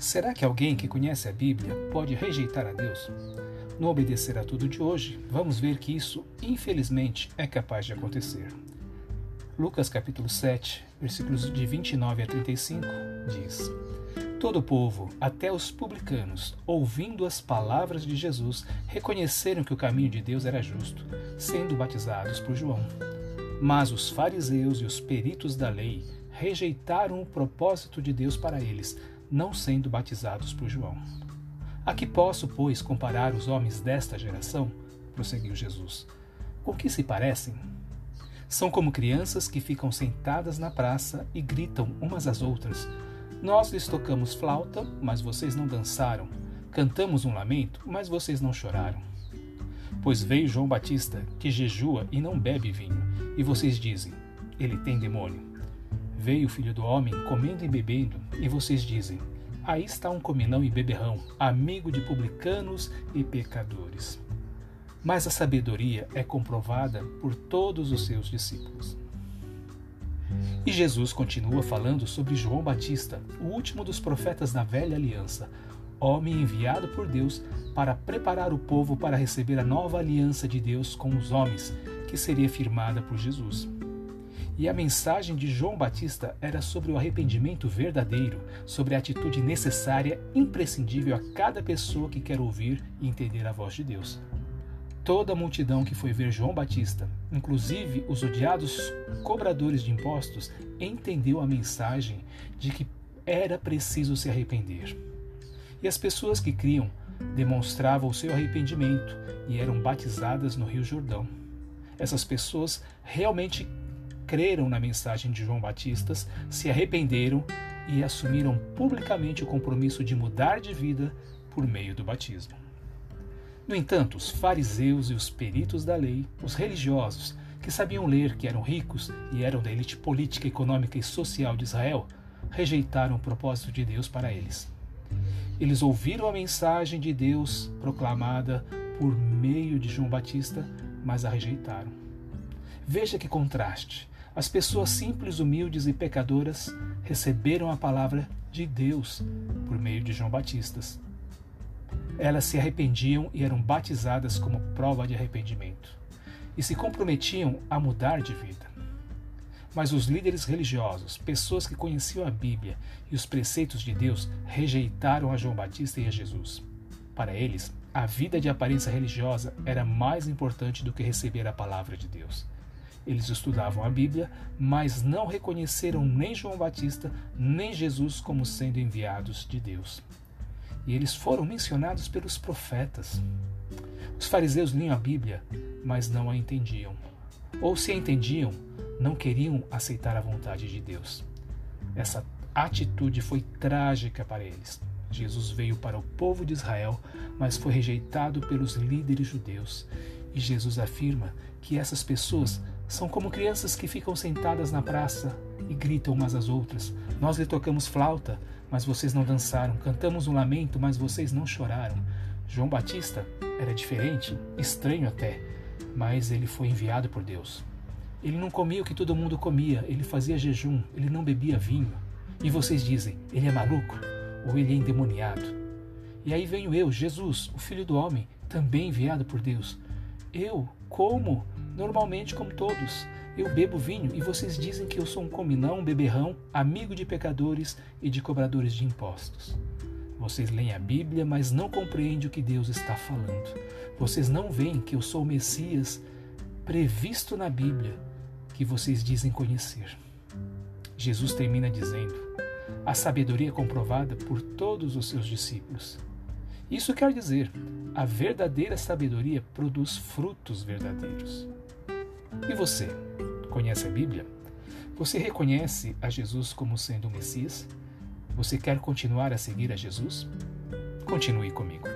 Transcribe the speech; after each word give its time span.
Será 0.00 0.32
que 0.32 0.46
alguém 0.46 0.74
que 0.74 0.88
conhece 0.88 1.28
a 1.28 1.32
Bíblia 1.32 1.74
pode 1.92 2.14
rejeitar 2.14 2.66
a 2.66 2.72
Deus? 2.72 3.10
No 3.78 3.86
Obedecer 3.88 4.38
a 4.38 4.42
Tudo 4.42 4.66
de 4.66 4.82
hoje, 4.82 5.20
vamos 5.28 5.60
ver 5.60 5.76
que 5.76 5.94
isso, 5.94 6.24
infelizmente, 6.42 7.28
é 7.36 7.46
capaz 7.46 7.84
de 7.84 7.92
acontecer. 7.92 8.48
Lucas 9.58 9.90
capítulo 9.90 10.26
7, 10.26 10.82
versículos 10.98 11.52
de 11.52 11.66
29 11.66 12.22
a 12.22 12.26
35, 12.26 12.86
diz: 13.28 13.70
Todo 14.40 14.60
o 14.60 14.62
povo, 14.62 15.10
até 15.20 15.52
os 15.52 15.70
publicanos, 15.70 16.56
ouvindo 16.66 17.26
as 17.26 17.42
palavras 17.42 18.02
de 18.02 18.16
Jesus, 18.16 18.66
reconheceram 18.86 19.62
que 19.62 19.74
o 19.74 19.76
caminho 19.76 20.08
de 20.08 20.22
Deus 20.22 20.46
era 20.46 20.62
justo, 20.62 21.04
sendo 21.36 21.76
batizados 21.76 22.40
por 22.40 22.56
João. 22.56 22.80
Mas 23.60 23.92
os 23.92 24.08
fariseus 24.08 24.80
e 24.80 24.86
os 24.86 24.98
peritos 24.98 25.56
da 25.56 25.68
lei 25.68 26.06
rejeitaram 26.30 27.20
o 27.20 27.26
propósito 27.26 28.00
de 28.00 28.14
Deus 28.14 28.34
para 28.34 28.62
eles, 28.62 28.96
não 29.30 29.52
sendo 29.52 29.88
batizados 29.88 30.52
por 30.52 30.68
João. 30.68 30.96
A 31.84 31.94
que 31.94 32.06
posso, 32.06 32.46
pois, 32.48 32.82
comparar 32.82 33.34
os 33.34 33.48
homens 33.48 33.80
desta 33.80 34.18
geração? 34.18 34.70
prosseguiu 35.14 35.54
Jesus. 35.54 36.06
Com 36.62 36.74
que 36.74 36.88
se 36.88 37.02
parecem? 37.02 37.54
São 38.48 38.70
como 38.70 38.92
crianças 38.92 39.48
que 39.48 39.60
ficam 39.60 39.92
sentadas 39.92 40.58
na 40.58 40.70
praça 40.70 41.26
e 41.34 41.40
gritam 41.40 41.94
umas 42.00 42.26
às 42.26 42.42
outras. 42.42 42.88
Nós 43.42 43.72
lhes 43.72 43.86
tocamos 43.86 44.34
flauta, 44.34 44.82
mas 45.00 45.20
vocês 45.20 45.54
não 45.54 45.66
dançaram. 45.66 46.28
Cantamos 46.70 47.24
um 47.24 47.34
lamento, 47.34 47.80
mas 47.86 48.08
vocês 48.08 48.40
não 48.40 48.52
choraram. 48.52 49.00
Pois 50.02 50.22
veio 50.22 50.48
João 50.48 50.66
Batista, 50.66 51.24
que 51.38 51.50
jejua 51.50 52.06
e 52.10 52.20
não 52.20 52.38
bebe 52.38 52.72
vinho, 52.72 53.02
e 53.36 53.42
vocês 53.42 53.78
dizem: 53.78 54.12
Ele 54.58 54.76
tem 54.78 54.98
demônio. 54.98 55.49
Veio 56.22 56.48
o 56.48 56.50
filho 56.50 56.74
do 56.74 56.84
homem 56.84 57.14
comendo 57.24 57.64
e 57.64 57.68
bebendo, 57.68 58.20
e 58.38 58.46
vocês 58.46 58.82
dizem: 58.82 59.18
Aí 59.64 59.82
está 59.82 60.10
um 60.10 60.20
cominão 60.20 60.62
e 60.62 60.68
beberrão, 60.68 61.18
amigo 61.38 61.90
de 61.90 62.02
publicanos 62.02 62.92
e 63.14 63.24
pecadores. 63.24 64.20
Mas 65.02 65.26
a 65.26 65.30
sabedoria 65.30 66.06
é 66.14 66.22
comprovada 66.22 67.02
por 67.22 67.34
todos 67.34 67.90
os 67.90 68.04
seus 68.04 68.26
discípulos. 68.28 68.98
E 70.66 70.70
Jesus 70.70 71.10
continua 71.10 71.62
falando 71.62 72.06
sobre 72.06 72.34
João 72.34 72.62
Batista, 72.62 73.18
o 73.40 73.44
último 73.44 73.82
dos 73.82 73.98
profetas 73.98 74.52
da 74.52 74.62
velha 74.62 74.96
aliança, 74.96 75.48
homem 75.98 76.42
enviado 76.42 76.88
por 76.88 77.08
Deus 77.08 77.42
para 77.74 77.94
preparar 77.94 78.52
o 78.52 78.58
povo 78.58 78.94
para 78.94 79.16
receber 79.16 79.58
a 79.58 79.64
nova 79.64 79.96
aliança 79.96 80.46
de 80.46 80.60
Deus 80.60 80.94
com 80.94 81.16
os 81.16 81.32
homens, 81.32 81.74
que 82.08 82.18
seria 82.18 82.48
firmada 82.50 83.00
por 83.00 83.16
Jesus. 83.16 83.66
E 84.60 84.68
a 84.68 84.74
mensagem 84.74 85.36
de 85.36 85.50
João 85.50 85.74
Batista 85.74 86.36
era 86.38 86.60
sobre 86.60 86.92
o 86.92 86.98
arrependimento 86.98 87.66
verdadeiro, 87.66 88.42
sobre 88.66 88.94
a 88.94 88.98
atitude 88.98 89.40
necessária, 89.40 90.20
imprescindível 90.34 91.16
a 91.16 91.32
cada 91.32 91.62
pessoa 91.62 92.10
que 92.10 92.20
quer 92.20 92.38
ouvir 92.38 92.84
e 93.00 93.08
entender 93.08 93.46
a 93.46 93.52
voz 93.52 93.72
de 93.72 93.82
Deus. 93.82 94.20
Toda 95.02 95.32
a 95.32 95.34
multidão 95.34 95.82
que 95.82 95.94
foi 95.94 96.12
ver 96.12 96.30
João 96.30 96.52
Batista, 96.52 97.08
inclusive 97.32 98.04
os 98.06 98.22
odiados 98.22 98.92
cobradores 99.22 99.82
de 99.82 99.92
impostos, 99.92 100.52
entendeu 100.78 101.40
a 101.40 101.46
mensagem 101.46 102.22
de 102.58 102.70
que 102.70 102.86
era 103.24 103.56
preciso 103.56 104.14
se 104.14 104.28
arrepender. 104.28 104.94
E 105.82 105.88
as 105.88 105.96
pessoas 105.96 106.38
que 106.38 106.52
criam 106.52 106.90
demonstravam 107.34 108.10
o 108.10 108.14
seu 108.14 108.30
arrependimento 108.30 109.16
e 109.48 109.58
eram 109.58 109.80
batizadas 109.80 110.54
no 110.54 110.66
Rio 110.66 110.84
Jordão. 110.84 111.26
Essas 111.98 112.24
pessoas 112.24 112.84
realmente 113.02 113.66
creram 114.30 114.68
na 114.68 114.78
mensagem 114.78 115.32
de 115.32 115.44
João 115.44 115.60
Batista, 115.60 116.14
se 116.48 116.70
arrependeram 116.70 117.44
e 117.88 118.04
assumiram 118.04 118.56
publicamente 118.76 119.42
o 119.42 119.46
compromisso 119.46 120.04
de 120.04 120.14
mudar 120.14 120.60
de 120.60 120.72
vida 120.72 121.12
por 121.50 121.66
meio 121.66 121.96
do 121.96 122.04
batismo. 122.04 122.54
No 123.66 123.74
entanto, 123.74 124.16
os 124.16 124.30
fariseus 124.30 125.10
e 125.10 125.14
os 125.14 125.28
peritos 125.28 125.84
da 125.84 125.96
lei, 125.96 126.28
os 126.40 126.54
religiosos, 126.54 127.36
que 127.60 127.72
sabiam 127.72 128.06
ler, 128.06 128.36
que 128.36 128.46
eram 128.46 128.62
ricos 128.62 129.10
e 129.32 129.42
eram 129.42 129.60
da 129.60 129.72
elite 129.72 129.96
política, 129.96 130.46
econômica 130.46 130.96
e 130.96 131.02
social 131.02 131.56
de 131.56 131.64
Israel, 131.64 132.06
rejeitaram 132.52 133.16
o 133.16 133.18
propósito 133.18 133.72
de 133.72 133.84
Deus 133.84 134.06
para 134.06 134.32
eles. 134.32 134.72
Eles 135.58 135.82
ouviram 135.82 136.28
a 136.28 136.32
mensagem 136.32 137.00
de 137.00 137.12
Deus 137.12 137.68
proclamada 137.80 138.64
por 138.96 139.12
meio 139.12 139.76
de 139.76 139.88
João 139.88 140.08
Batista, 140.08 140.64
mas 141.04 141.24
a 141.24 141.30
rejeitaram. 141.30 141.90
Veja 142.86 143.18
que 143.18 143.26
contraste. 143.26 144.08
As 144.34 144.48
pessoas 144.48 144.90
simples, 144.90 145.40
humildes 145.40 145.86
e 145.86 145.92
pecadoras 145.92 146.72
receberam 147.02 147.70
a 147.70 147.76
palavra 147.76 148.28
de 148.52 148.64
Deus 148.64 149.22
por 149.66 149.76
meio 149.76 150.02
de 150.02 150.12
João 150.12 150.30
Batista. 150.30 150.80
Elas 152.16 152.44
se 152.44 152.56
arrependiam 152.56 153.28
e 153.34 153.42
eram 153.42 153.60
batizadas 153.60 154.38
como 154.38 154.60
prova 154.74 155.06
de 155.06 155.14
arrependimento 155.14 155.98
e 156.56 156.62
se 156.62 156.76
comprometiam 156.76 157.58
a 157.68 157.80
mudar 157.80 158.22
de 158.22 158.32
vida. 158.34 158.70
Mas 159.74 159.92
os 159.92 160.06
líderes 160.06 160.44
religiosos, 160.44 161.18
pessoas 161.18 161.66
que 161.66 161.74
conheciam 161.74 162.26
a 162.26 162.30
Bíblia 162.30 162.76
e 163.10 163.16
os 163.16 163.26
preceitos 163.26 163.80
de 163.82 163.94
Deus, 163.94 164.28
rejeitaram 164.46 165.32
a 165.32 165.36
João 165.36 165.54
Batista 165.54 166.00
e 166.00 166.06
a 166.06 166.10
Jesus. 166.10 166.62
Para 167.14 167.34
eles, 167.34 167.72
a 167.92 168.06
vida 168.06 168.40
de 168.40 168.48
aparência 168.48 168.92
religiosa 168.92 169.54
era 169.64 169.84
mais 169.84 170.28
importante 170.28 170.84
do 170.84 170.92
que 170.92 171.02
receber 171.02 171.46
a 171.48 171.52
palavra 171.52 171.96
de 171.96 172.06
Deus. 172.06 172.46
Eles 173.10 173.28
estudavam 173.28 173.82
a 173.82 173.90
Bíblia, 173.90 174.30
mas 174.56 175.02
não 175.02 175.26
reconheceram 175.26 176.04
nem 176.04 176.32
João 176.32 176.56
Batista 176.56 177.10
nem 177.36 177.72
Jesus 177.72 178.20
como 178.20 178.46
sendo 178.46 178.78
enviados 178.78 179.44
de 179.50 179.58
Deus. 179.58 180.00
E 180.86 180.94
eles 180.94 181.12
foram 181.12 181.44
mencionados 181.44 182.06
pelos 182.06 182.38
profetas. 182.38 183.20
Os 184.16 184.28
fariseus 184.28 184.70
liam 184.70 184.94
a 184.94 184.98
Bíblia, 184.98 185.42
mas 185.84 186.08
não 186.08 186.30
a 186.30 186.36
entendiam. 186.36 186.94
Ou 187.60 187.74
se 187.74 187.90
a 187.90 187.96
entendiam, 187.96 188.52
não 189.00 189.16
queriam 189.16 189.64
aceitar 189.72 190.16
a 190.16 190.20
vontade 190.20 190.68
de 190.68 190.80
Deus. 190.80 191.24
Essa 191.96 192.24
atitude 192.54 193.20
foi 193.20 193.40
trágica 193.40 194.24
para 194.24 194.44
eles. 194.44 194.80
Jesus 195.10 195.50
veio 195.50 195.74
para 195.74 195.98
o 195.98 196.02
povo 196.02 196.46
de 196.46 196.52
Israel, 196.52 197.00
mas 197.40 197.56
foi 197.56 197.72
rejeitado 197.72 198.40
pelos 198.42 198.74
líderes 198.74 199.26
judeus. 199.26 199.84
E 200.32 200.38
Jesus 200.38 200.78
afirma 200.78 201.34
que 201.60 201.76
essas 201.76 202.04
pessoas 202.04 202.60
são 202.90 203.08
como 203.08 203.30
crianças 203.30 203.76
que 203.76 203.86
ficam 203.86 204.16
sentadas 204.16 204.72
na 204.72 204.82
praça 204.82 205.38
e 205.68 205.74
gritam 205.74 206.12
umas 206.12 206.34
às 206.34 206.48
outras: 206.48 206.92
Nós 207.20 207.38
lhe 207.38 207.46
tocamos 207.46 207.86
flauta, 207.86 208.38
mas 208.68 208.84
vocês 208.84 209.14
não 209.14 209.22
dançaram. 209.22 209.76
Cantamos 209.76 210.26
um 210.26 210.34
lamento, 210.34 210.78
mas 210.80 210.96
vocês 210.96 211.32
não 211.32 211.46
choraram. 211.46 211.96
João 212.48 212.68
Batista 212.68 213.24
era 213.60 213.72
diferente, 213.72 214.36
estranho 214.58 215.06
até, 215.06 215.40
mas 215.94 216.32
ele 216.32 216.48
foi 216.48 216.66
enviado 216.66 217.08
por 217.08 217.22
Deus. 217.22 217.64
Ele 218.24 218.36
não 218.36 218.50
comia 218.50 218.82
o 218.82 218.84
que 218.84 218.92
todo 218.92 219.14
mundo 219.14 219.38
comia, 219.38 219.84
ele 219.86 220.02
fazia 220.02 220.36
jejum, 220.36 220.82
ele 220.92 221.08
não 221.08 221.22
bebia 221.22 221.56
vinho. 221.56 221.92
E 222.42 222.50
vocês 222.50 222.84
dizem: 222.84 223.16
ele 223.32 223.46
é 223.46 223.52
maluco 223.52 223.94
ou 224.48 224.58
ele 224.58 224.72
é 224.72 224.76
endemoniado. 224.76 225.60
E 226.24 226.34
aí 226.34 226.44
venho 226.44 226.74
eu, 226.74 226.90
Jesus, 226.90 227.52
o 227.54 227.58
Filho 227.58 227.84
do 227.84 227.94
Homem, 227.94 228.26
também 228.48 228.88
enviado 228.88 229.24
por 229.24 229.40
Deus. 229.40 229.78
Eu 230.32 230.68
como 230.88 231.46
normalmente 231.76 232.34
como 232.34 232.52
todos. 232.52 233.06
Eu 233.36 233.54
bebo 233.54 233.78
vinho 233.78 234.10
e 234.14 234.20
vocês 234.20 234.56
dizem 234.56 234.86
que 234.86 234.98
eu 234.98 235.06
sou 235.06 235.22
um 235.22 235.28
cominão, 235.28 235.78
um 235.78 235.84
beberrão, 235.84 236.36
amigo 236.52 236.94
de 236.94 237.04
pecadores 237.04 237.78
e 238.02 238.10
de 238.10 238.20
cobradores 238.20 238.72
de 238.74 238.84
impostos. 238.84 239.56
Vocês 240.18 240.50
leem 240.50 240.74
a 240.74 240.78
Bíblia, 240.78 241.24
mas 241.24 241.50
não 241.50 241.70
compreendem 241.70 242.28
o 242.28 242.30
que 242.30 242.42
Deus 242.42 242.68
está 242.68 242.94
falando. 242.94 243.54
Vocês 243.98 244.28
não 244.28 244.50
veem 244.50 244.80
que 244.80 244.94
eu 244.94 245.00
sou 245.00 245.22
o 245.22 245.26
Messias 245.26 246.02
previsto 246.64 247.36
na 247.36 247.48
Bíblia 247.48 247.98
que 248.54 248.64
vocês 248.64 249.02
dizem 249.02 249.30
conhecer. 249.30 249.96
Jesus 250.96 251.32
termina 251.32 251.70
dizendo: 251.70 252.14
a 252.84 252.92
sabedoria 252.92 253.48
é 253.48 253.52
comprovada 253.52 254.14
por 254.16 254.42
todos 254.42 254.96
os 254.96 255.08
seus 255.08 255.26
discípulos. 255.26 255.98
Isso 256.70 256.94
quer 256.94 257.12
dizer, 257.12 257.50
a 257.94 258.04
verdadeira 258.04 258.76
sabedoria 258.76 259.42
produz 259.52 259.96
frutos 259.96 260.62
verdadeiros. 260.62 261.48
E 262.48 262.54
você, 262.54 262.88
conhece 263.50 263.88
a 263.88 263.90
Bíblia? 263.90 264.24
Você 264.96 265.18
reconhece 265.18 265.96
a 266.00 266.08
Jesus 266.08 266.52
como 266.52 266.78
sendo 266.78 267.08
o 267.08 267.10
Messias? 267.10 267.66
Você 268.36 268.56
quer 268.56 268.78
continuar 268.78 269.32
a 269.32 269.38
seguir 269.38 269.72
a 269.72 269.76
Jesus? 269.76 270.28
Continue 271.06 271.50
comigo. 271.50 271.88